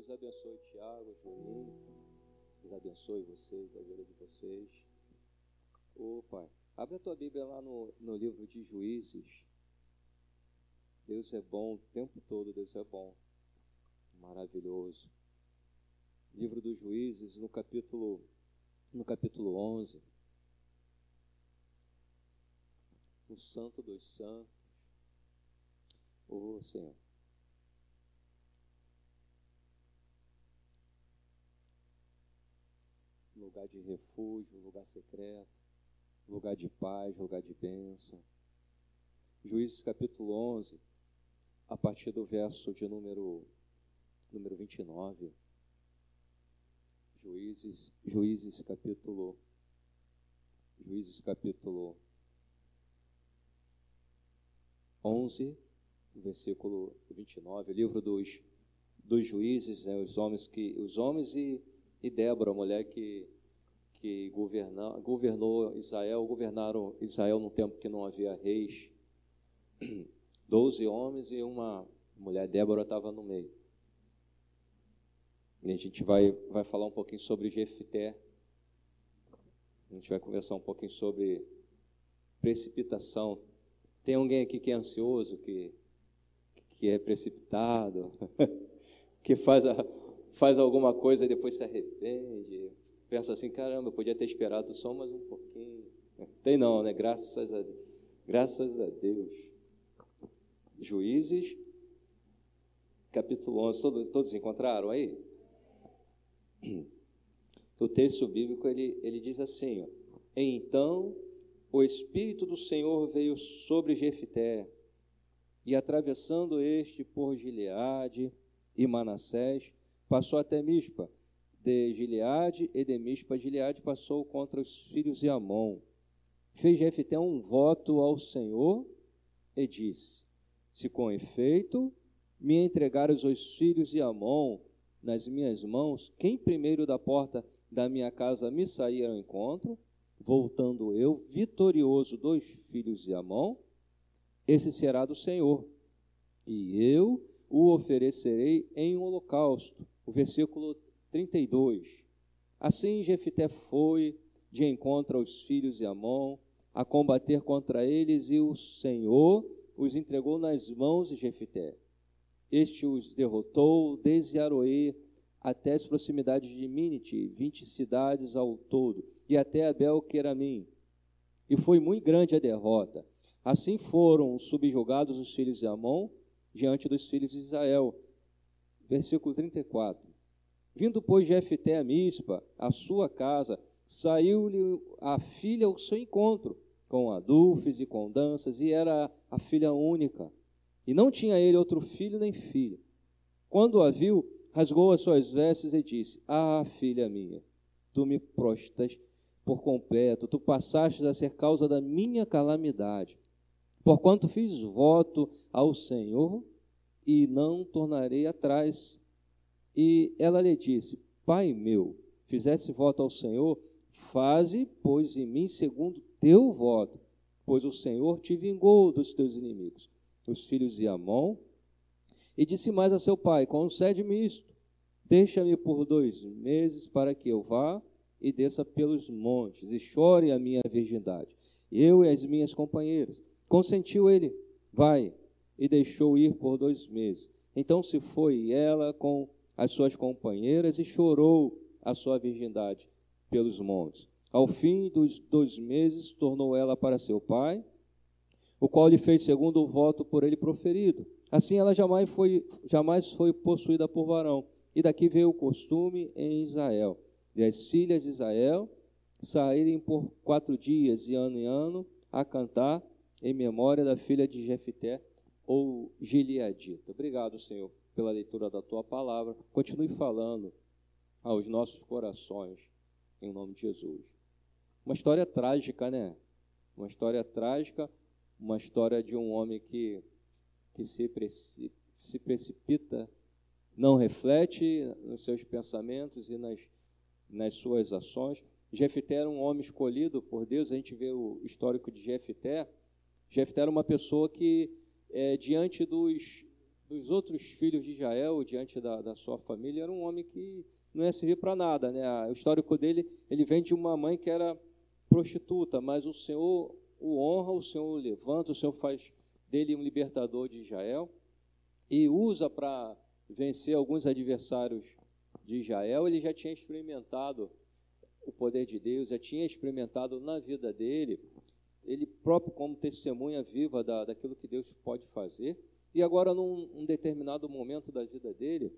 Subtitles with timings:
[0.00, 1.74] Deus abençoe Tiago, Juninho.
[2.62, 4.70] Deus abençoe vocês, a vida de vocês.
[5.94, 9.44] Ô Pai, abre a tua Bíblia lá no, no livro de Juízes.
[11.06, 13.14] Deus é bom o tempo todo, Deus é bom.
[14.20, 15.10] Maravilhoso.
[16.32, 18.24] Livro dos Juízes, no capítulo,
[18.94, 20.00] no capítulo 11.
[23.28, 24.48] O Santo dos Santos.
[26.26, 26.94] Ô Senhor.
[33.50, 35.50] Lugar de refúgio, lugar secreto,
[36.28, 38.16] lugar de paz, lugar de bênção.
[39.44, 40.78] Juízes capítulo 11,
[41.68, 43.44] a partir do verso de número,
[44.30, 45.32] número 29.
[47.24, 49.36] Juízes, Juízes capítulo,
[50.86, 51.96] Juízes capítulo
[55.02, 55.56] 11,
[56.14, 58.40] versículo 29, o livro dos,
[59.02, 61.60] dos juízes, né, os homens que, os homens e
[62.02, 63.28] e Débora, a mulher que,
[64.00, 68.88] que governa, governou Israel, governaram Israel num tempo que não havia reis.
[70.48, 73.50] Doze homens e uma mulher, Débora estava no meio.
[75.62, 78.16] E a gente vai, vai falar um pouquinho sobre Jefité.
[79.90, 81.44] A gente vai conversar um pouquinho sobre
[82.40, 83.38] precipitação.
[84.02, 85.74] Tem alguém aqui que é ansioso, que,
[86.70, 88.12] que é precipitado,
[89.22, 89.76] que faz a,
[90.32, 92.72] faz alguma coisa e depois se arrepende,
[93.10, 95.84] pensa assim, caramba, eu podia ter esperado só mais um pouquinho.
[96.42, 96.92] Tem não, né?
[96.92, 97.64] Graças a,
[98.26, 99.30] graças a Deus.
[100.80, 101.58] Juízes,
[103.10, 105.18] capítulo 11, todos, todos encontraram aí?
[107.78, 109.86] O texto bíblico, ele, ele diz assim, ó,
[110.36, 111.16] Então
[111.72, 114.68] o Espírito do Senhor veio sobre Jefité,
[115.64, 118.32] e atravessando este por Gileade
[118.76, 119.72] e Manassés,
[120.08, 121.10] passou até Mispa,
[121.62, 125.78] de Gileade, e de Mispa Gileade passou contra os filhos de Amon.
[126.54, 128.86] Fez Jefté um voto ao Senhor
[129.56, 130.22] e disse:
[130.72, 131.92] Se com efeito
[132.38, 134.58] me entregares os filhos de Amon
[135.02, 139.78] nas minhas mãos, quem primeiro da porta da minha casa me sair ao encontro,
[140.18, 143.56] voltando eu vitorioso dos filhos de Amon,
[144.46, 145.66] esse será do Senhor,
[146.46, 150.76] e eu o oferecerei em holocausto o versículo
[151.10, 152.04] 32.
[152.58, 154.18] Assim Jefité foi
[154.50, 156.36] de encontro aos filhos de Amon,
[156.74, 159.44] a combater contra eles, e o Senhor
[159.76, 161.76] os entregou nas mãos de Jefité.
[162.50, 164.94] Este os derrotou desde Aroê
[165.40, 170.66] até as proximidades de Minite, vinte cidades ao todo, e até Abel Queramim.
[171.48, 173.04] E foi muito grande a derrota.
[173.44, 176.10] Assim foram subjugados os filhos de Amon
[176.52, 177.94] diante dos filhos de Israel,
[178.90, 180.09] Versículo 34.
[180.74, 186.56] Vindo, pois, Jefté a Mispa, a sua casa, saiu-lhe a filha ao seu encontro,
[186.88, 190.32] com adufes e com danças, e era a filha única.
[190.86, 192.78] E não tinha ele outro filho nem filha.
[193.48, 197.42] Quando a viu, rasgou as suas vestes e disse: Ah, filha minha,
[197.92, 198.98] tu me prostas
[199.44, 203.18] por completo, tu passaste a ser causa da minha calamidade.
[203.82, 206.44] Porquanto fiz voto ao Senhor
[207.06, 208.99] e não tornarei atrás.
[209.76, 213.58] E ela lhe disse: Pai meu, fizesse voto ao Senhor,
[213.90, 216.98] faze, pois, em mim segundo teu voto,
[217.44, 219.88] pois o Senhor te vingou dos teus inimigos,
[220.26, 221.36] os filhos de Amon.
[222.36, 224.54] E disse mais a seu pai: Concede-me isto,
[225.04, 227.82] deixa-me por dois meses para que eu vá
[228.20, 231.36] e desça pelos montes e chore a minha virgindade,
[231.72, 233.22] eu e as minhas companheiras.
[233.48, 234.34] Consentiu ele:
[234.72, 235.12] Vai,
[235.58, 237.30] e deixou ir por dois meses.
[237.54, 239.28] Então se foi ela com
[239.60, 242.88] as suas companheiras e chorou a sua virgindade
[243.28, 244.08] pelos montes.
[244.32, 247.62] Ao fim dos dois meses, tornou ela para seu pai,
[248.58, 251.06] o qual lhe fez segundo o voto por ele proferido.
[251.30, 254.46] Assim ela jamais foi, jamais foi possuída por varão.
[254.74, 256.98] E daqui veio o costume em Israel,
[257.34, 258.66] de as filhas de Israel
[259.22, 262.82] saírem por quatro dias, de ano em ano, a cantar
[263.22, 265.02] em memória da filha de Jefité,
[265.46, 266.92] ou Gileadita.
[266.92, 269.36] Obrigado, Senhor, pela leitura da tua palavra.
[269.52, 270.52] Continue falando
[271.22, 272.60] aos nossos corações,
[273.20, 274.02] em nome de Jesus.
[274.84, 276.16] Uma história trágica, né?
[276.76, 277.90] Uma história trágica,
[278.38, 280.02] uma história de um homem que,
[280.74, 281.10] que se,
[282.00, 283.08] se precipita,
[283.76, 286.60] não reflete nos seus pensamentos e nas,
[287.28, 288.42] nas suas ações.
[288.72, 292.68] Jefté era um homem escolhido por Deus, a gente vê o histórico de Jefté.
[293.28, 294.70] Jefté era uma pessoa que
[295.10, 296.44] é, diante dos,
[296.90, 301.04] dos outros filhos de Israel diante da, da sua família era um homem que não
[301.04, 301.92] ia servir para nada.
[301.92, 302.04] Né?
[302.28, 304.58] O histórico dele, ele vem de uma mãe que era
[305.08, 309.12] prostituta, mas o Senhor o honra, o Senhor o levanta, o Senhor faz
[309.48, 311.08] dele um libertador de Israel
[311.88, 312.96] e usa para
[313.28, 314.84] vencer alguns adversários
[315.44, 316.08] de Israel.
[316.08, 317.48] Ele já tinha experimentado
[318.26, 321.20] o poder de Deus, já tinha experimentado na vida dele,
[321.84, 325.56] ele próprio como testemunha viva da, daquilo que Deus pode fazer.
[325.94, 328.72] E agora, num um determinado momento da vida dele,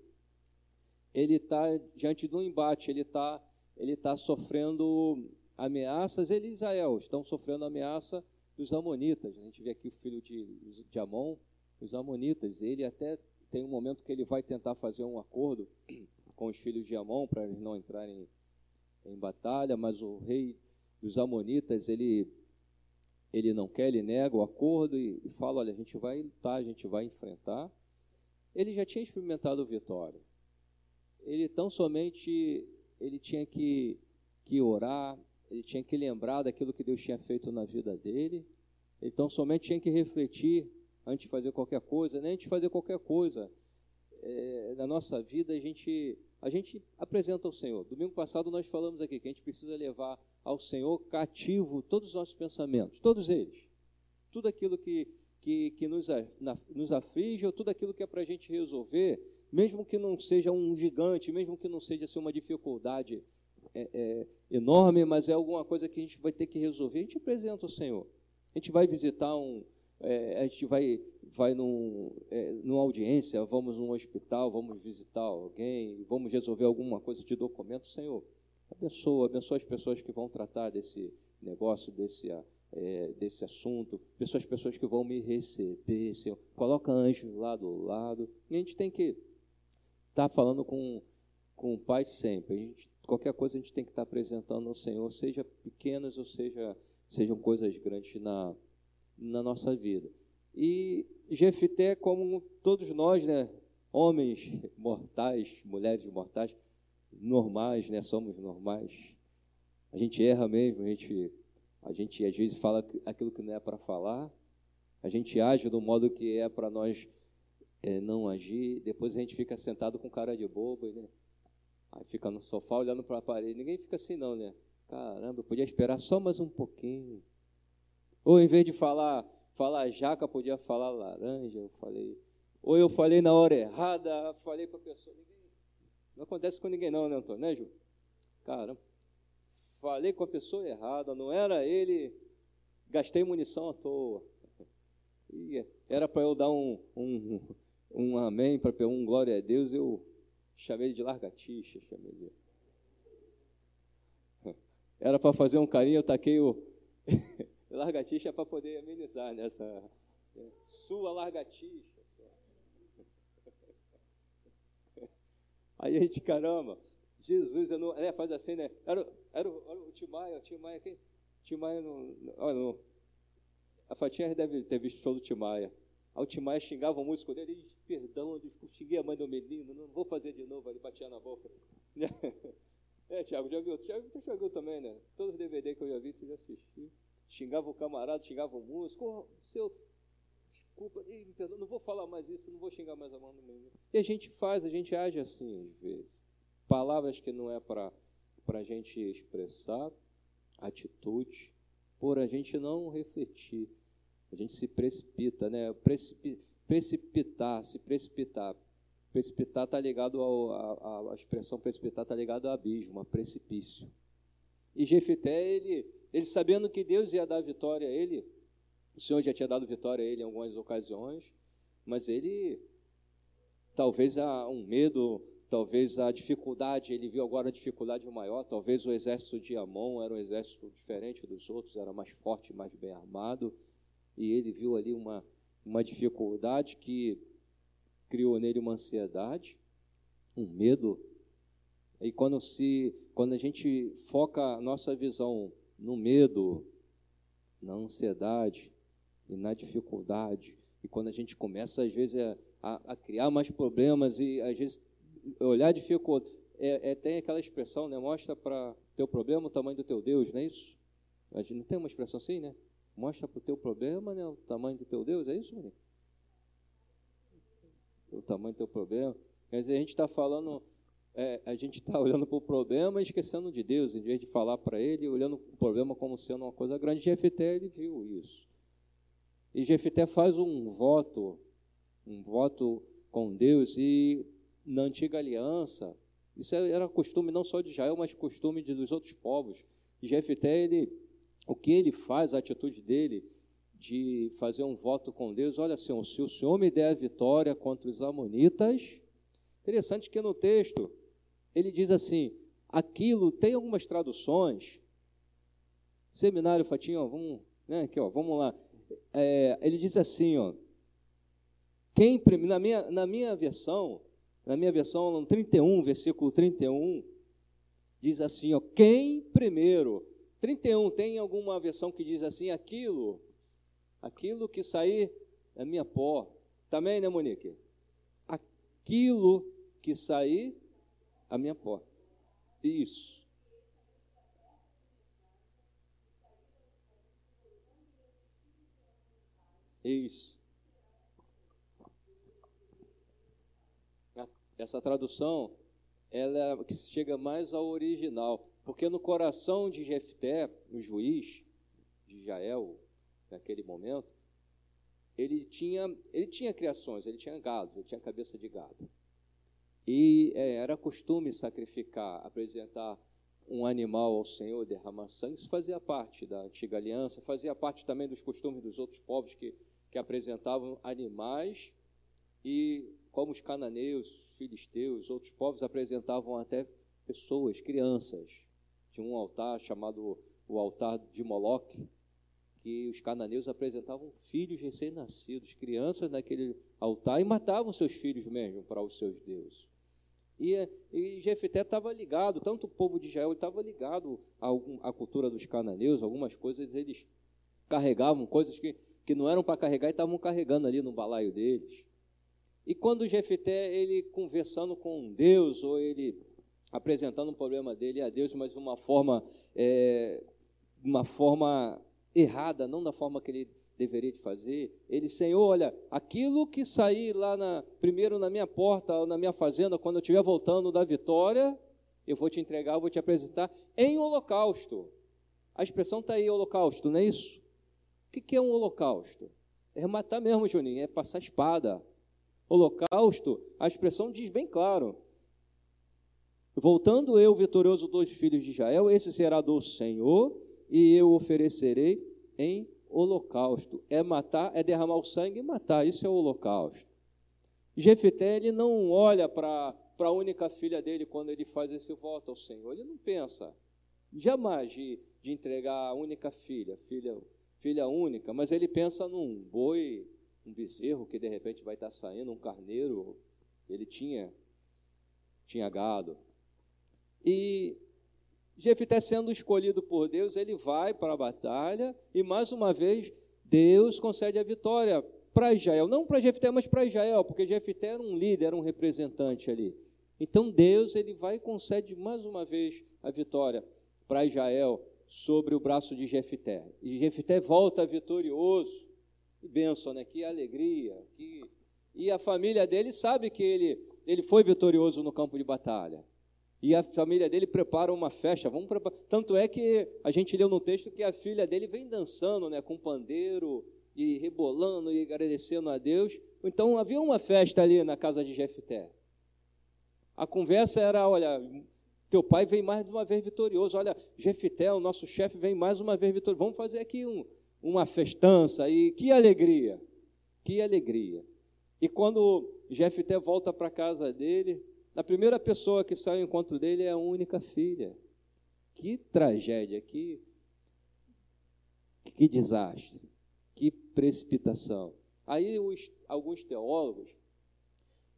[1.13, 1.65] ele está
[1.95, 3.41] diante de um embate, ele está
[3.75, 8.23] ele tá sofrendo ameaças, ele e Israel estão sofrendo ameaça
[8.55, 9.37] dos amonitas.
[9.37, 11.35] A gente vê aqui o filho de, de Amon,
[11.79, 12.61] os amonitas.
[12.61, 13.17] Ele até
[13.49, 15.67] tem um momento que ele vai tentar fazer um acordo
[16.35, 18.27] com os filhos de Amon para eles não entrarem
[19.05, 20.57] em batalha, mas o rei
[21.01, 22.27] dos amonitas, ele
[23.33, 26.59] ele não quer, ele nega o acordo e, e fala, olha, a gente vai lutar,
[26.59, 27.71] a gente vai enfrentar.
[28.55, 30.21] Ele já tinha experimentado vitória.
[31.23, 32.63] Ele tão somente
[33.01, 33.97] ele tinha que,
[34.45, 35.17] que orar,
[35.49, 38.45] ele tinha que lembrar daquilo que Deus tinha feito na vida dele.
[39.01, 40.69] Então somente tinha que refletir
[41.05, 43.51] antes de fazer qualquer coisa, nem antes de fazer qualquer coisa.
[44.21, 47.83] É, na nossa vida a gente a gente apresenta ao Senhor.
[47.85, 52.13] Domingo passado nós falamos aqui que a gente precisa levar ao Senhor cativo todos os
[52.13, 53.69] nossos pensamentos, todos eles.
[54.31, 55.07] Tudo aquilo que,
[55.39, 56.07] que, que nos,
[56.39, 60.19] na, nos aflige, ou tudo aquilo que é para a gente resolver, mesmo que não
[60.19, 63.23] seja um gigante, mesmo que não seja assim, uma dificuldade
[63.73, 67.03] é, é, enorme, mas é alguma coisa que a gente vai ter que resolver, a
[67.03, 68.07] gente apresenta ao Senhor.
[68.53, 69.63] A gente vai visitar um.
[69.99, 70.99] É, a gente vai
[71.35, 77.23] vai num, é, numa audiência, vamos num hospital, vamos visitar alguém, vamos resolver alguma coisa
[77.23, 78.23] de documento, Senhor,
[78.73, 82.29] abençoa, abençoa as pessoas que vão tratar desse negócio, desse,
[82.71, 88.29] é, desse assunto, pessoas, pessoas que vão me receber, Senhor, coloca anjos lá do lado,
[88.49, 89.17] e a gente tem que
[90.09, 91.01] estar tá falando com,
[91.55, 94.67] com o Pai sempre, a gente, qualquer coisa a gente tem que estar tá apresentando
[94.67, 96.75] ao Senhor, seja pequenas ou seja,
[97.07, 98.55] sejam coisas grandes na,
[99.17, 100.09] na nossa vida.
[100.55, 103.49] E Jefité, como todos nós, né,
[103.91, 106.53] homens mortais, mulheres mortais,
[107.23, 108.91] normais, né, somos normais.
[109.91, 111.31] A gente erra mesmo, a gente,
[111.81, 114.31] a gente às vezes fala aquilo que não é para falar,
[115.01, 117.07] a gente age do modo que é para nós
[117.81, 121.07] é, não agir, depois a gente fica sentado com cara de bobo, né?
[121.91, 123.59] Aí fica no sofá olhando para a parede.
[123.59, 124.53] Ninguém fica assim, não, né?
[124.87, 127.21] Caramba, eu podia esperar só mais um pouquinho.
[128.23, 131.59] Ou em vez de falar, falar jaca, podia falar laranja.
[131.59, 132.17] Eu falei,
[132.63, 135.15] ou eu falei na hora errada, falei para a pessoa.
[136.15, 137.41] Não acontece com ninguém, não, né, Antônio?
[137.41, 137.69] Né, Ju?
[138.45, 138.79] Caramba,
[139.79, 142.13] falei com a pessoa errada, não era ele,
[142.89, 144.23] gastei munição à toa.
[145.35, 147.39] E era para eu dar um, um,
[147.91, 149.99] um amém, para um glória a Deus, eu
[150.55, 152.31] chamei de largatixa, chamei de.
[154.99, 156.55] Era para fazer um carinho, eu taquei o.
[157.69, 159.63] largatixa para poder amenizar nessa.
[160.35, 160.51] Né?
[160.63, 161.92] Sua largatixa.
[165.83, 166.77] Aí a gente, caramba,
[167.19, 168.71] Jesus, eu não, é, faz assim, né?
[168.85, 170.97] Era, era, o, era o Timaya, o Timaya, quem?
[171.43, 172.79] Timaya não, olha, não.
[173.89, 175.69] A Fatinha deve ter visto show do Timaya.
[176.15, 179.87] Aí o Timaya xingava o músico dele, perdão, desculpa, xinguei a mãe do menino, não
[179.87, 181.51] vou fazer de novo, ele batia na boca.
[183.09, 183.77] É, Tiago, já viu?
[183.77, 184.95] Tiago, tu já viu também, né?
[185.15, 186.89] Todos os DVD que eu já vi, tu já assistiu
[187.27, 189.71] xingava o camarada, xingava o músico, oh, seu,
[190.73, 191.03] desculpa,
[191.57, 193.71] não vou falar mais isso, não vou xingar mais a mão do menino.
[193.93, 196.11] E a gente faz, a gente age assim às vezes.
[196.67, 197.91] Palavras que não é para
[198.47, 199.91] a gente expressar,
[200.57, 201.51] atitude,
[201.99, 203.69] por a gente não refletir.
[204.31, 205.71] A gente se precipita, né?
[205.73, 208.55] Precipi, precipitar, se precipitar.
[209.11, 213.87] Precipitar está ligado ao, a, a, expressão precipitar está ligado ao abismo, a precipício.
[214.75, 218.23] E Jefité, ele ele sabendo que Deus ia dar vitória a ele,
[218.95, 221.23] o Senhor já tinha dado vitória a ele em algumas ocasiões,
[221.85, 222.59] mas ele,
[223.75, 228.91] talvez há um medo, talvez a dificuldade, ele viu agora a dificuldade maior, talvez o
[228.91, 233.53] exército de Amon era um exército diferente dos outros, era mais forte, mais bem armado,
[234.15, 235.25] e ele viu ali uma,
[235.65, 237.17] uma dificuldade que
[238.07, 239.57] criou nele uma ansiedade,
[240.37, 240.99] um medo.
[241.99, 246.63] E quando, se, quando a gente foca a nossa visão no medo,
[247.59, 248.72] na ansiedade
[249.33, 250.55] e na dificuldade.
[250.83, 254.57] E quando a gente começa, às vezes, a, a, a criar mais problemas e, às
[254.57, 254.81] vezes,
[255.39, 256.33] olhar dificuldade.
[256.59, 257.97] É, é, tem aquela expressão, né?
[257.97, 260.77] Mostra para teu problema o tamanho do teu Deus, não é isso?
[261.31, 262.53] A gente não tem uma expressão assim, né?
[262.95, 265.73] Mostra para o teu problema né, o tamanho do teu Deus, é isso, Maria?
[268.11, 269.15] o tamanho do teu problema.
[269.49, 270.61] Quer dizer, a gente está falando,
[271.15, 274.27] é, a gente está olhando para o problema e esquecendo de Deus, em vez de
[274.27, 277.01] falar para ele, olhando o problema como sendo uma coisa grande.
[277.01, 278.47] Jefité, ele viu isso.
[279.53, 281.37] E Jefité faz um voto,
[282.05, 282.81] um voto
[283.11, 284.25] com Deus, e
[284.65, 285.95] na antiga aliança,
[286.35, 289.63] isso era costume não só de Israel, mas costume de, dos outros povos.
[290.01, 290.91] E Jefité, ele,
[291.45, 293.23] o que ele faz, a atitude dele,
[293.75, 297.53] de fazer um voto com Deus, olha, Senhor, se o Senhor me der a vitória
[297.53, 298.81] contra os amonitas,
[299.61, 300.89] interessante que no texto
[301.53, 302.33] ele diz assim,
[302.69, 304.79] aquilo, tem algumas traduções,
[306.09, 308.55] seminário Fatinho, vamos, né, aqui, ó, vamos lá,
[309.13, 310.53] é, ele diz assim, ó,
[311.95, 314.01] quem, na minha, na minha versão,
[314.45, 317.03] na minha versão, no 31, versículo 31,
[318.01, 320.05] diz assim, ó, quem primeiro,
[320.41, 323.21] 31, tem alguma versão que diz assim, aquilo
[324.03, 325.09] aquilo que sair
[325.55, 326.29] da minha pó.
[326.69, 327.55] Também, né, Monique?
[328.27, 329.49] Aquilo
[329.81, 330.55] que sair
[331.29, 331.81] a minha pó.
[332.61, 333.22] Isso.
[339.83, 340.37] Isso.
[344.57, 345.51] Essa tradução,
[346.11, 351.43] ela é que chega mais ao original, porque no coração de Jefté, o juiz
[352.07, 352.79] de Jael,
[353.29, 354.13] naquele momento,
[355.17, 358.89] ele tinha, ele tinha criações, ele tinha gado, ele tinha cabeça de gado.
[359.85, 362.97] E é, era costume sacrificar, apresentar
[363.47, 368.07] um animal ao Senhor, derramar sangue, isso fazia parte da antiga aliança, fazia parte também
[368.07, 369.53] dos costumes dos outros povos que,
[369.93, 371.71] que apresentavam animais,
[372.43, 376.67] e como os cananeus, filisteus, outros povos apresentavam até
[377.05, 378.31] pessoas, crianças.
[378.91, 381.87] Tinha um altar chamado o altar de Moloque,
[382.63, 388.81] que os cananeus apresentavam filhos recém-nascidos, crianças naquele altar, e matavam seus filhos mesmo para
[388.81, 389.67] os seus deuses.
[390.39, 390.55] E,
[390.91, 394.19] e estava ligado, tanto o povo de Israel estava ligado
[394.81, 397.05] à cultura dos cananeus, algumas coisas eles
[397.69, 401.83] carregavam, coisas que, que não eram para carregar e estavam carregando ali no balaio deles.
[402.65, 406.17] E quando Jefté, ele conversando com Deus, ou ele
[406.71, 409.23] apresentando um problema dele a Deus, mas de uma forma,
[409.55, 410.23] é,
[410.83, 411.79] uma forma
[412.15, 414.71] errada, não da forma que ele deveria de fazer.
[414.89, 419.33] Ele, Senhor, olha, aquilo que sair lá na, primeiro na minha porta ou na minha
[419.33, 421.57] fazenda, quando eu estiver voltando da vitória,
[422.07, 424.89] eu vou te entregar, eu vou te apresentar em holocausto.
[425.53, 427.42] A expressão está aí, holocausto, não é isso?
[428.15, 429.31] O que é um holocausto?
[429.73, 431.81] É matar mesmo, Juninho, é passar espada.
[432.47, 434.95] Holocausto, a expressão diz bem claro.
[436.55, 440.39] Voltando eu, vitorioso dos filhos de Israel, esse será do Senhor,
[440.69, 443.83] e eu oferecerei em holocausto.
[443.89, 445.87] É matar, é derramar o sangue e matar.
[445.87, 446.87] Isso é o holocausto.
[447.75, 452.37] Jefité, ele não olha para a única filha dele quando ele faz esse voto ao
[452.37, 452.73] Senhor.
[452.73, 453.51] Ele não pensa
[454.15, 457.19] jamais de, de entregar a única filha, filha,
[457.63, 460.05] filha única, mas ele pensa num boi,
[460.45, 463.15] um bezerro que de repente vai estar saindo, um carneiro.
[463.69, 464.33] Ele tinha,
[465.47, 466.17] tinha gado.
[467.23, 467.77] E
[468.57, 473.13] Jefité sendo escolhido por Deus, ele vai para a batalha e mais uma vez
[473.45, 475.01] Deus concede a vitória
[475.33, 478.61] para Israel, não para Jefité, mas para Israel, porque Jefité era um líder, era um
[478.61, 479.73] representante ali.
[480.19, 483.63] Então Deus ele vai e concede mais uma vez a vitória
[484.05, 486.65] para Israel sobre o braço de Jefité.
[486.81, 488.83] E Jefité volta vitorioso.
[489.39, 490.03] Que bênção, né?
[490.03, 490.99] Que alegria.
[491.15, 491.45] Que...
[491.93, 496.03] E a família dele sabe que ele, ele foi vitorioso no campo de batalha
[496.63, 498.49] e a família dele prepara uma festa.
[498.49, 498.69] Vamos.
[499.07, 502.61] Tanto é que a gente leu no texto que a filha dele vem dançando, né,
[502.61, 503.63] com pandeiro
[503.95, 506.17] e rebolando e agradecendo a Deus.
[506.43, 508.89] Então havia uma festa ali na casa de Jefté.
[510.17, 511.39] A conversa era, olha,
[512.13, 513.75] teu pai vem mais uma vez vitorioso.
[513.75, 516.37] Olha, Jefté, o nosso chefe, vem mais uma vez vitorioso.
[516.37, 517.25] Vamos fazer aqui um,
[517.59, 519.81] uma festança e que alegria,
[520.43, 521.25] que alegria.
[521.81, 524.63] E quando Jefté volta para casa dele,
[524.95, 527.97] a primeira pessoa que sai ao encontro dele é a única filha.
[528.75, 530.21] Que tragédia, que,
[532.15, 533.01] que desastre,
[533.55, 534.93] que precipitação.
[535.25, 537.09] Aí os, alguns teólogos,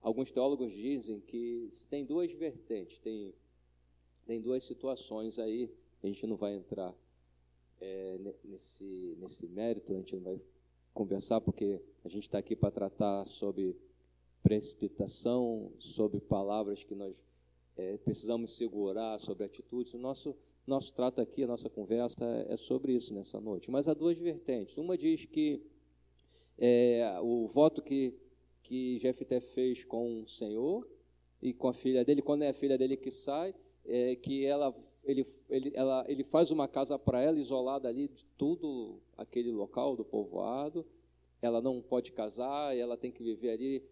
[0.02, 3.34] alguns teólogos dizem que tem duas vertentes, tem,
[4.26, 5.72] tem duas situações aí,
[6.04, 6.94] a gente não vai entrar
[7.80, 10.42] é, nesse, nesse mérito, a gente não vai
[10.94, 13.76] conversar, porque a gente está aqui para tratar sobre
[14.42, 17.16] precipitação, sobre palavras que nós
[17.76, 19.94] é, precisamos segurar, sobre atitudes.
[19.94, 23.70] O nosso, nosso trato aqui, a nossa conversa é sobre isso nessa noite.
[23.72, 24.78] Mas há duas vertentes.
[24.78, 25.62] Uma diz que
[26.58, 28.14] é, o voto que
[28.66, 30.90] que Jefté fez com o Senhor
[31.40, 33.54] e com a filha dele, quando é a filha dele que sai,
[33.86, 34.74] é, que ela,
[35.04, 39.96] ele, ele, ela, ele faz uma casa para ela, isolada ali de tudo aquele local
[39.96, 40.86] do povoado,
[41.42, 43.84] ela não pode casar, ela tem que viver ali,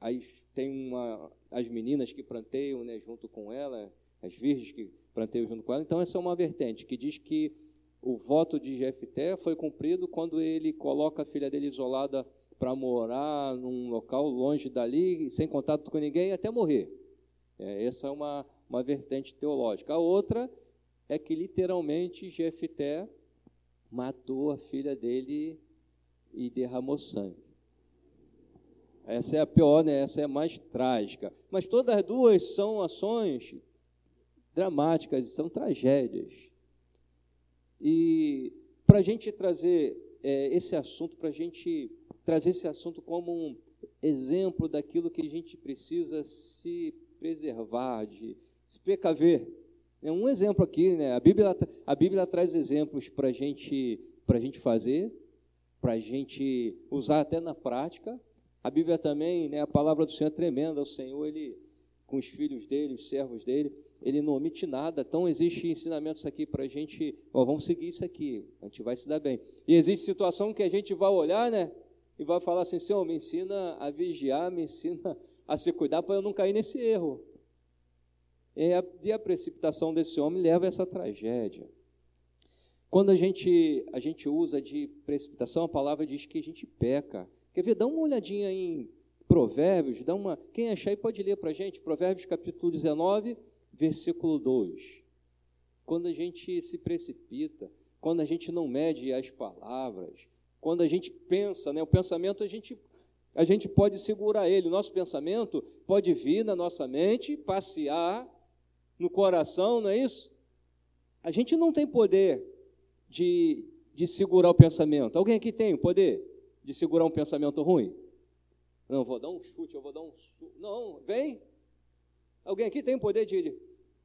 [0.00, 3.92] aí tem uma, as meninas que planteiam né, junto com ela,
[4.22, 7.54] as virgens que planteiam junto com ela, então essa é uma vertente que diz que
[8.00, 12.26] o voto de Jefté foi cumprido quando ele coloca a filha dele isolada
[12.58, 16.92] para morar num local longe dali, sem contato com ninguém, até morrer.
[17.58, 19.92] É, essa é uma, uma vertente teológica.
[19.92, 20.50] A outra
[21.06, 23.06] é que literalmente Jefté
[23.90, 25.60] matou a filha dele
[26.32, 27.44] e derramou sangue.
[29.04, 30.00] Essa é a pior, né?
[30.00, 31.30] essa é a mais trágica.
[31.50, 33.54] Mas todas as duas são ações
[34.54, 36.32] dramáticas, são tragédias.
[37.78, 38.54] E
[38.86, 41.90] para a gente trazer é, esse assunto, para a gente
[42.24, 43.56] trazer esse assunto como um
[44.02, 48.36] exemplo daquilo que a gente precisa se preservar, de
[48.72, 49.46] se precaver.
[50.02, 51.12] É um exemplo aqui, né?
[51.12, 51.54] A Bíblia,
[51.86, 55.12] a Bíblia traz exemplos para gente, a gente fazer,
[55.78, 58.18] para a gente usar até na prática.
[58.64, 60.80] A Bíblia também, né, a palavra do Senhor é tremenda.
[60.80, 61.54] O Senhor, ele,
[62.06, 65.04] com os filhos dele, os servos dele, ele não omite nada.
[65.06, 68.96] Então, existe ensinamentos aqui para a gente, ó, vamos seguir isso aqui, a gente vai
[68.96, 69.38] se dar bem.
[69.68, 71.70] E existe situação que a gente vai olhar, né,
[72.18, 75.14] e vai falar assim, Senhor, me ensina a vigiar, me ensina
[75.46, 77.22] a se cuidar para eu não cair nesse erro.
[78.54, 81.68] E a, e a precipitação desse homem leva a essa tragédia.
[82.90, 87.28] Quando a gente, a gente usa de precipitação, a palavra diz que a gente peca.
[87.54, 87.74] Quer ver?
[87.74, 88.90] Dá uma olhadinha em
[89.26, 90.36] Provérbios, dá uma.
[90.52, 93.38] Quem achar pode ler para a gente, Provérbios capítulo 19,
[93.72, 95.02] versículo 2.
[95.86, 100.28] Quando a gente se precipita, quando a gente não mede as palavras,
[100.60, 102.78] quando a gente pensa, né, o pensamento a gente
[103.34, 108.28] a gente pode segurar ele, o nosso pensamento pode vir na nossa mente, passear
[109.02, 110.30] no coração, não é isso?
[111.22, 112.42] A gente não tem poder
[113.08, 115.16] de, de segurar o pensamento.
[115.16, 116.22] Alguém aqui tem o poder
[116.62, 117.94] de segurar um pensamento ruim?
[118.88, 120.12] Não, vou dar um chute, eu vou dar um.
[120.58, 121.42] Não, vem.
[122.44, 123.56] Alguém aqui tem o poder de.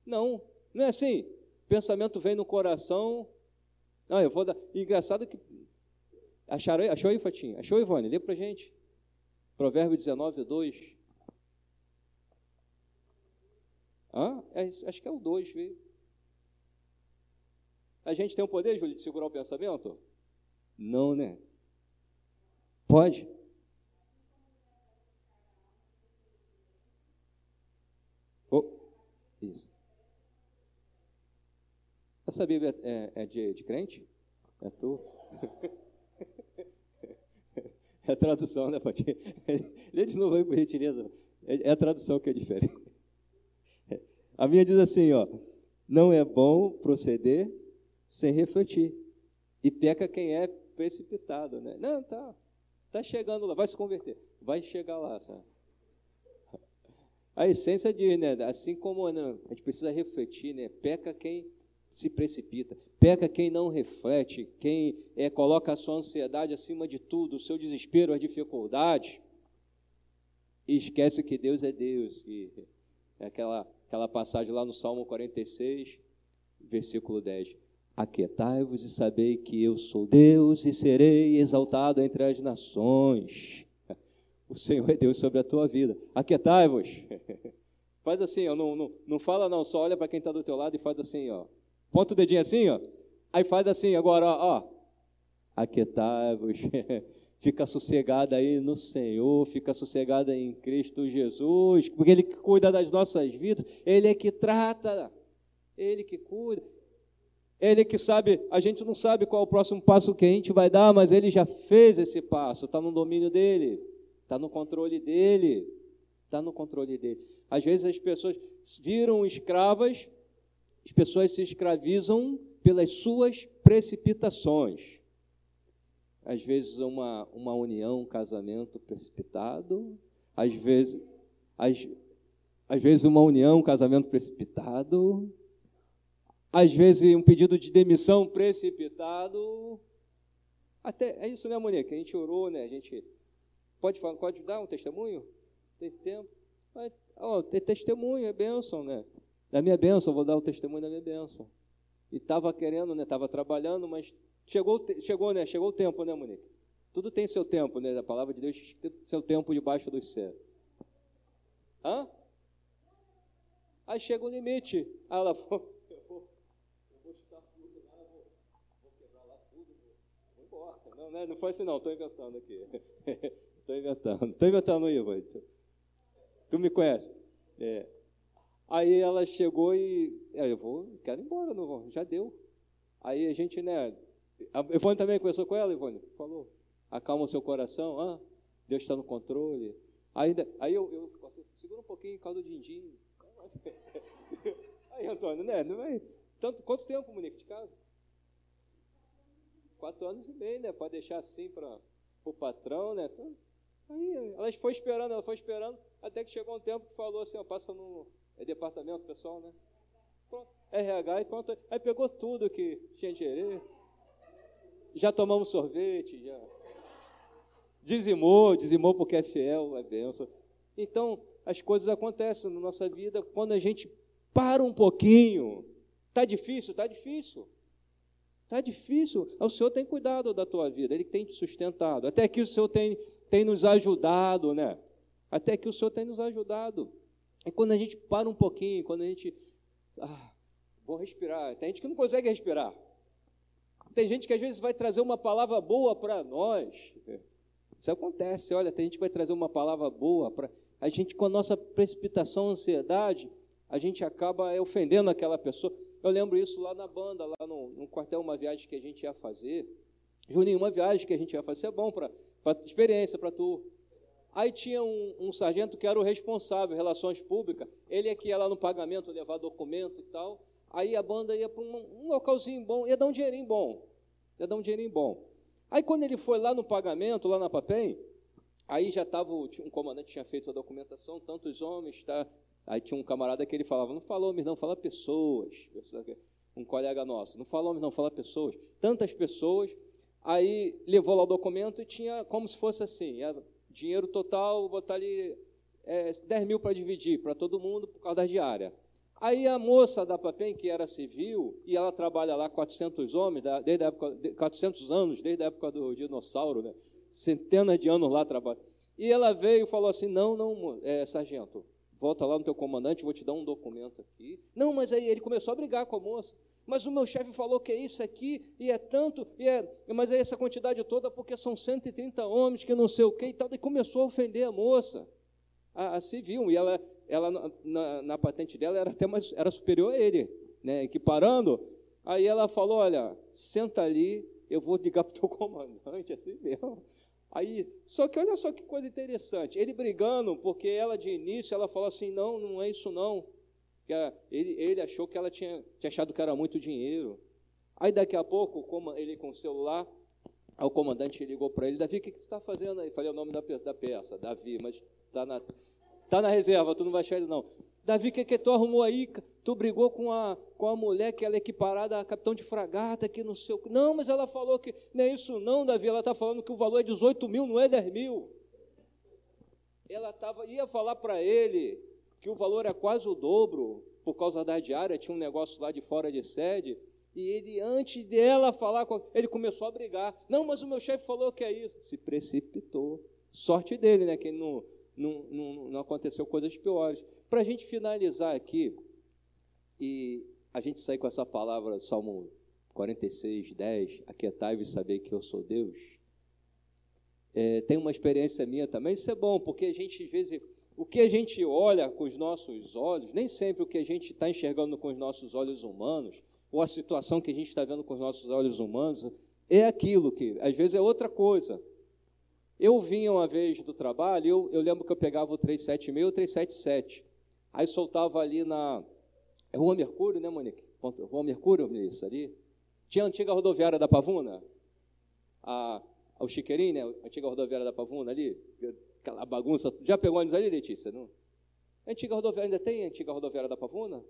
[0.06, 0.42] Não,
[0.74, 1.26] não é assim.
[1.68, 3.28] Pensamento vem no coração.
[4.10, 4.58] Não, eu vou dar.
[4.74, 5.40] Engraçado que.
[6.48, 7.60] Acharam, achou aí, Fatinha?
[7.60, 8.08] Achou, Ivone?
[8.08, 8.74] Lê para gente.
[9.58, 10.97] Provérbio 19, 2.
[14.14, 14.44] Hã?
[14.54, 15.78] É, acho que é o 2, viu?
[18.06, 19.98] A gente tem o poder, Júlio, de segurar o pensamento?
[20.78, 21.38] Não, né?
[22.88, 23.28] Pode?
[28.50, 28.64] Oh,
[29.42, 29.70] isso.
[32.26, 34.08] Essa Bíblia é, é de, de crente?
[34.62, 35.00] É tu?
[38.08, 39.18] É tradução, né, Patinho?
[39.94, 41.12] Lê de novo aí, por gentileza.
[41.46, 42.74] É, é a tradução que é diferente.
[44.38, 45.28] A minha diz assim, ó.
[45.88, 47.50] Não é bom proceder
[48.10, 48.94] sem refletir.
[49.64, 51.78] E peca quem é precipitado, né?
[51.80, 52.36] Não, tá.
[52.92, 54.18] Tá chegando lá, vai se converter.
[54.42, 55.44] Vai chegar lá, sabe?
[57.36, 58.34] A essência diz, né?
[58.44, 60.70] Assim como né, a gente precisa refletir, né?
[60.70, 61.48] Peca quem
[61.92, 62.78] se precipita.
[63.00, 67.58] Peca quem não reflete, quem é, coloca a sua ansiedade acima de tudo, o seu
[67.58, 69.20] desespero, as dificuldades,
[70.68, 72.24] e esquece que Deus é Deus.
[72.28, 72.52] E
[73.20, 75.98] é aquela, aquela passagem lá no Salmo 46,
[76.60, 77.56] versículo 10.
[77.96, 83.66] Aquietai-vos e sabei que eu sou Deus e serei exaltado entre as nações.
[84.50, 85.98] O Senhor é Deus sobre a tua vida.
[86.16, 86.88] Aquietai-vos.
[88.02, 90.56] Faz assim, ó, não, não, não fala não, só olha para quem está do teu
[90.56, 91.44] lado e faz assim, ó.
[91.92, 92.80] Ponta o dedinho assim, ó.
[93.34, 94.64] Aí faz assim, agora, ó.
[95.54, 96.60] Aquietai-vos.
[97.40, 102.92] fica sossegada aí no Senhor, fica sossegada em Cristo Jesus, porque Ele que cuida das
[102.92, 105.12] nossas vidas, Ele é que trata,
[105.78, 106.64] Ele que cuida.
[107.60, 110.54] Ele que sabe, a gente não sabe qual é o próximo passo que a gente
[110.54, 113.82] vai dar, mas Ele já fez esse passo, está no domínio dEle,
[114.24, 115.68] está no controle dEle,
[116.26, 117.20] está no controle dEle.
[117.50, 118.38] Às vezes as pessoas
[118.80, 120.08] viram escravas
[120.88, 124.97] as pessoas se escravizam pelas suas precipitações.
[126.28, 129.98] Às vezes, uma, uma união, um casamento precipitado.
[130.36, 131.02] Às vezes,
[131.58, 131.88] às,
[132.68, 135.34] às vezes, uma união, um casamento precipitado.
[136.52, 139.80] Às vezes, um pedido de demissão precipitado.
[140.84, 141.94] Até, é isso, né, Monique?
[141.94, 142.64] A gente orou, né?
[142.64, 143.04] A gente
[143.80, 145.26] pode, falar, pode dar um testemunho?
[145.80, 146.30] Tem tempo?
[146.76, 149.06] Mas, ó, ter testemunho é bênção, né?
[149.52, 151.48] da minha bênção, vou dar o testemunho da minha bênção.
[152.12, 153.04] E estava querendo, né?
[153.04, 154.14] Estava trabalhando, mas
[154.46, 155.46] chegou, chegou, né?
[155.46, 156.44] Chegou o tempo, né, Monique?
[156.94, 157.98] Tudo tem seu tempo, né?
[157.98, 160.36] A palavra de Deus tem seu tempo debaixo dos céus.
[161.84, 162.08] Hã?
[163.86, 164.88] Aí chega um limite.
[165.10, 166.28] Aí ela falou, eu vou,
[166.92, 168.26] eu vou chutar tudo lá, vou,
[168.84, 169.76] vou quebrar lá tudo.
[170.98, 172.68] Não, não, não foi assim não, estou inventando aqui.
[173.68, 174.32] Estou inventando.
[174.32, 175.22] Estou inventando, Ivan.
[176.50, 177.12] Tu me conhece?
[177.60, 177.86] É.
[178.68, 180.30] Aí ela chegou e.
[180.34, 182.34] É, eu vou, quero ir embora, não vou, já deu.
[183.02, 183.96] Aí a gente, né?
[184.54, 186.02] A Ivone também conversou com ela, Ivone?
[186.18, 186.52] Falou.
[186.92, 188.20] Acalma o seu coração, ah,
[188.68, 189.76] Deus está no controle.
[190.14, 192.98] Ainda, aí eu, eu assim, segura um pouquinho, caldo de din
[194.92, 195.64] Aí, Antônio, né?
[195.64, 196.02] Não é,
[196.40, 197.72] tanto, quanto tempo, Monique, de casa?
[199.78, 200.72] Quatro anos e meio, né?
[200.72, 201.80] Para deixar assim para
[202.26, 203.10] o patrão, né?
[203.90, 207.38] Aí ela foi esperando, ela foi esperando, até que chegou um tempo que falou assim,
[207.38, 209.52] ó, passa no é departamento pessoal, né?
[210.30, 211.58] Pronto, RH e pronto.
[211.70, 213.62] Aí pegou tudo que tinha direito.
[214.94, 216.40] Já tomamos sorvete, já.
[217.84, 220.28] Dizimou, dizimou porque é fiel, é benção.
[220.78, 223.90] Então, as coisas acontecem na nossa vida quando a gente
[224.34, 225.66] para um pouquinho.
[226.10, 226.72] Está difícil?
[226.72, 227.48] Está difícil.
[228.44, 229.36] Está difícil.
[229.40, 232.08] O Senhor tem cuidado da tua vida, Ele tem te sustentado.
[232.08, 232.98] Até aqui o Senhor tem,
[233.30, 234.78] tem nos ajudado, né?
[235.30, 236.92] Até que o Senhor tem nos ajudado.
[237.48, 239.34] E quando a gente para um pouquinho, quando a gente.
[240.02, 240.32] Ah,
[240.86, 241.56] vou respirar.
[241.56, 242.76] Tem gente que não consegue respirar.
[243.94, 246.94] Tem gente que às vezes vai trazer uma palavra boa para nós.
[247.80, 250.52] Isso acontece, olha, tem gente que vai trazer uma palavra boa para.
[250.82, 253.32] A gente, com a nossa precipitação, ansiedade,
[253.70, 255.74] a gente acaba ofendendo aquela pessoa.
[256.04, 259.04] Eu lembro isso lá na banda, lá no, no quartel, uma viagem que a gente
[259.04, 259.66] ia fazer.
[260.28, 262.12] Juninho, uma viagem que a gente ia fazer, é bom para
[262.66, 263.64] experiência para tu.
[264.38, 267.68] Aí tinha um, um, sargento que era o responsável, relações públicas.
[267.90, 270.40] Ele é que ia lá no pagamento levar documento e tal.
[270.70, 273.82] Aí a banda ia para um, um, localzinho bom, ia dar um dinheirinho bom.
[274.40, 275.24] Ia dar um dinheirinho bom.
[275.72, 277.98] Aí quando ele foi lá no pagamento, lá na PAPEM,
[278.68, 282.28] aí já estava, um comandante tinha feito a documentação, tantos homens, tá?
[282.68, 285.52] Aí tinha um camarada que ele falava, não fala homens não, fala pessoas.
[286.56, 288.56] Um colega nosso, não fala homens não, fala pessoas.
[288.80, 289.76] Tantas pessoas.
[290.24, 293.24] Aí levou lá o documento e tinha como se fosse assim,
[293.78, 295.38] dinheiro total, botar ali
[295.84, 298.74] é, 10 mil para dividir para todo mundo por causa da diária.
[299.20, 303.84] Aí a moça da PAPEM, que era civil, e ela trabalha lá 400 homens, desde
[303.84, 306.74] a época, 400 anos, desde a época do dinossauro, né?
[307.10, 308.64] centenas de anos lá trabalhando.
[308.98, 311.66] E ela veio e falou assim: Não, não, é, sargento,
[311.98, 314.40] volta lá no teu comandante, vou te dar um documento aqui.
[314.56, 316.36] Não, mas aí ele começou a brigar com a moça
[316.68, 320.12] mas o meu chefe falou que é isso aqui, e é tanto, e é, mas
[320.12, 323.48] é essa quantidade toda porque são 130 homens que não sei o que e tal,
[323.50, 325.08] e começou a ofender a moça,
[325.74, 326.78] a, a civil, e ela,
[327.08, 327.32] ela
[327.64, 330.30] na, na, patente dela era até mais, era superior a ele,
[330.62, 331.66] né, equiparando,
[332.04, 336.84] aí ela falou, olha, senta ali, eu vou ligar para o teu comandante, assim mesmo,
[337.30, 339.60] Aí, só que olha só que coisa interessante.
[339.60, 343.28] Ele brigando, porque ela de início ela falou assim: não, não é isso não
[343.88, 343.94] que
[344.30, 347.18] ele, ele achou que ela tinha, tinha achado que era muito dinheiro.
[347.78, 349.88] Aí daqui a pouco, como ele com o celular,
[350.60, 352.92] o comandante ligou para ele, Davi, o que, que tu está fazendo aí?
[352.92, 355.42] Falei o nome da, da peça, Davi, mas está na,
[356.10, 357.46] tá na reserva, tu não vai achar ele não.
[357.86, 359.08] Davi, o que, que tu arrumou aí?
[359.46, 363.08] Tu brigou com a, com a mulher que ela é equiparada a capitão de fragata,
[363.08, 366.00] que não sei o Não, mas ela falou que não é isso não, Davi, ela
[366.00, 368.30] está falando que o valor é 18 mil, não é 10 mil.
[369.88, 371.87] Ela tava, ia falar para ele
[372.22, 375.72] que o valor é quase o dobro, por causa da diária, tinha um negócio lá
[375.72, 376.78] de fora de sede,
[377.16, 380.16] e ele, antes dela falar, ele começou a brigar.
[380.30, 381.82] Não, mas o meu chefe falou que é isso.
[381.82, 383.04] Se precipitou.
[383.32, 384.16] Sorte dele, né?
[384.16, 384.64] Que não,
[384.96, 387.04] não, não, não aconteceu coisas piores.
[387.28, 388.78] Para a gente finalizar aqui,
[389.80, 392.30] e a gente sair com essa palavra, Salmo
[392.74, 395.76] 46, 10, aquietai-vos e saber que eu sou Deus.
[397.34, 400.42] É, tem uma experiência minha também, isso é bom, porque a gente, às vezes,
[400.78, 404.14] o que a gente olha com os nossos olhos, nem sempre o que a gente
[404.14, 407.84] está enxergando com os nossos olhos humanos, ou a situação que a gente está vendo
[407.84, 409.04] com os nossos olhos humanos,
[409.50, 411.60] é aquilo que, às vezes, é outra coisa.
[412.60, 416.12] Eu vinha uma vez do trabalho, eu, eu lembro que eu pegava o 376 ou
[416.12, 417.04] 377,
[417.52, 418.84] aí soltava ali na
[419.52, 420.64] é Rua Mercúrio, né, Monique?
[420.80, 422.32] Rua Mercúrio, Melissa, ali.
[422.88, 424.44] Tinha a antiga rodoviária da Pavuna,
[425.42, 425.82] a,
[426.20, 428.38] o Chiqueirinho, né, a antiga rodoviária da Pavuna ali,
[429.08, 429.74] aquela bagunça.
[429.84, 430.92] Já pegou ônibus ali, Letícia?
[430.92, 431.10] Não?
[431.86, 434.04] Antiga rodoviária, ainda tem antiga rodoviária da Pavuna?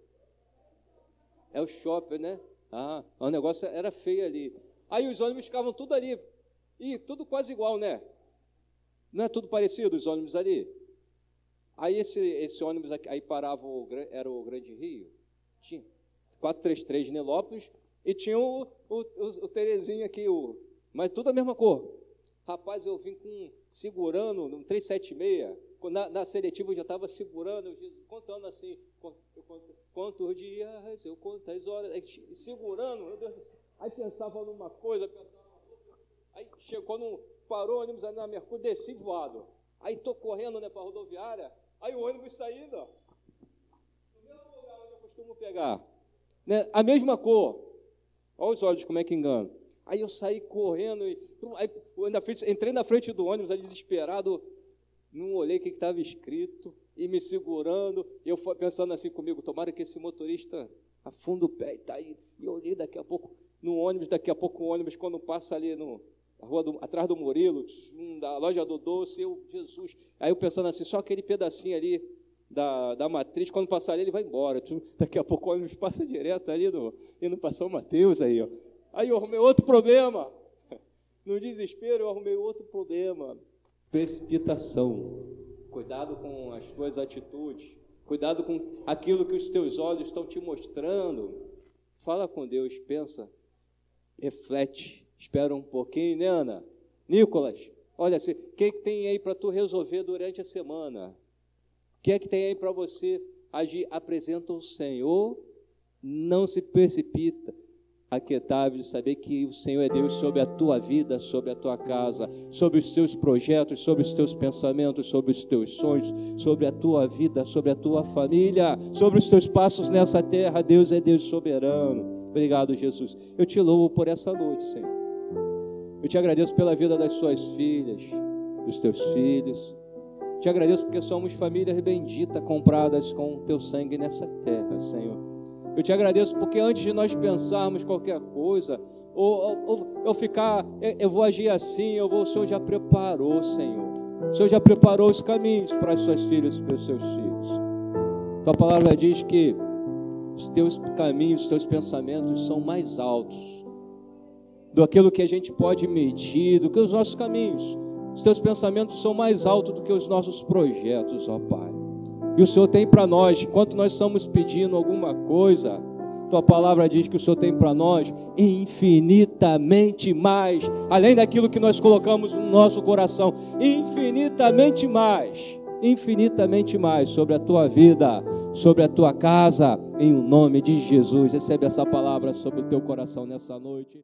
[1.53, 2.39] É o shopping, né?
[2.71, 4.55] Ah, o negócio era feio ali.
[4.89, 6.19] Aí os ônibus ficavam tudo ali.
[6.79, 8.01] E tudo quase igual, né?
[9.11, 10.67] Não é tudo parecido os ônibus ali?
[11.75, 15.11] Aí esse, esse ônibus aqui, aí parava, o, era o Grande Rio.
[15.61, 15.83] Tinha
[16.39, 17.69] 433 de Nelópolis
[18.03, 20.57] e tinha o, o, o, o Terezinha aqui, o,
[20.91, 21.93] mas tudo a mesma cor.
[22.47, 25.57] Rapaz, eu vim com segurando no 376.
[25.91, 28.79] Na, na seletiva eu já estava segurando, contando assim,
[29.93, 31.91] quantos dias, eu quantas horas,
[32.33, 33.19] segurando.
[33.77, 35.37] Aí pensava numa coisa, pensava
[36.33, 39.45] Aí chegou, quando parou o ônibus ali na Mercúrio, desci voado.
[39.81, 44.93] Aí estou correndo né, para a rodoviária, aí o ônibus saindo, no mesmo lugar onde
[44.93, 45.85] eu costumo pegar.
[46.45, 47.59] Né, a mesma cor.
[48.37, 49.51] Olha os olhos como é que engano.
[49.85, 51.69] Aí eu saí correndo, e, aí,
[52.47, 54.41] entrei na frente do ônibus, ali desesperado,
[55.11, 59.83] não olhei o que estava escrito, e me segurando, eu pensando assim comigo, tomara que
[59.83, 60.69] esse motorista
[61.05, 62.17] afunda o pé e tá aí.
[62.39, 65.55] E eu olhei daqui a pouco no ônibus, daqui a pouco o ônibus, quando passa
[65.55, 66.01] ali no,
[66.39, 67.65] rua do, atrás do Murilo,
[68.19, 69.95] da loja do doce, eu, Jesus.
[70.19, 72.03] Aí eu pensando assim, só aquele pedacinho ali
[72.49, 74.61] da, da matriz, quando passar ali, ele vai embora.
[74.97, 78.47] Daqui a pouco o ônibus passa direto ali, no, indo para São Mateus aí, ó.
[78.93, 80.31] Aí eu arrumei outro problema.
[81.27, 83.37] No desespero, eu arrumei outro problema.
[83.91, 85.35] Precipitação.
[85.69, 87.75] Cuidado com as tuas atitudes.
[88.05, 91.35] Cuidado com aquilo que os teus olhos estão te mostrando.
[91.97, 93.29] Fala com Deus, pensa,
[94.17, 96.63] reflete Espera um pouquinho, né, Ana?
[97.09, 97.59] Nicolas,
[97.97, 101.09] olha, o que, tem aí para tu resolver durante a semana?
[101.09, 103.85] O que é que tem aí para você agir?
[103.89, 105.37] Apresenta o Senhor,
[106.01, 107.53] não se precipita.
[108.09, 111.77] Aquietável de saber que o Senhor é Deus sobre a tua vida, sobre a tua
[111.77, 116.71] casa, sobre os teus projetos, sobre os teus pensamentos, sobre os teus sonhos, sobre a
[116.71, 120.61] tua vida, sobre a tua família, sobre os teus passos nessa terra.
[120.61, 122.29] Deus é Deus soberano.
[122.29, 123.17] Obrigado, Jesus.
[123.37, 124.89] Eu te louvo por essa noite, Senhor.
[126.01, 128.01] Eu te agradeço pela vida das suas filhas,
[128.65, 129.75] dos teus filhos.
[130.39, 135.26] Te agradeço porque somos famílias benditas, compradas com teu sangue nessa terra, Senhor.
[135.77, 138.81] Eu te agradeço porque antes de nós pensarmos qualquer coisa,
[139.13, 143.43] ou, ou, eu ficar, eu, eu vou agir assim, eu vou, o Senhor já preparou,
[143.43, 143.85] Senhor.
[144.31, 147.47] O Senhor já preparou os caminhos para as suas filhas e para os seus filhos.
[148.43, 149.55] Tua palavra diz que
[150.35, 153.37] os teus caminhos, os teus pensamentos são mais altos
[154.73, 157.77] do aquilo que a gente pode medir, do que os nossos caminhos.
[158.15, 161.76] Os teus pensamentos são mais altos do que os nossos projetos, ó Pai.
[162.37, 165.81] E o Senhor tem para nós, enquanto nós estamos pedindo alguma coisa,
[166.29, 171.79] tua palavra diz que o Senhor tem para nós infinitamente mais, além daquilo que nós
[171.79, 178.23] colocamos no nosso coração, infinitamente mais, infinitamente mais sobre a tua vida,
[178.53, 181.33] sobre a tua casa, em o nome de Jesus.
[181.33, 183.99] Recebe essa palavra sobre o teu coração nessa noite.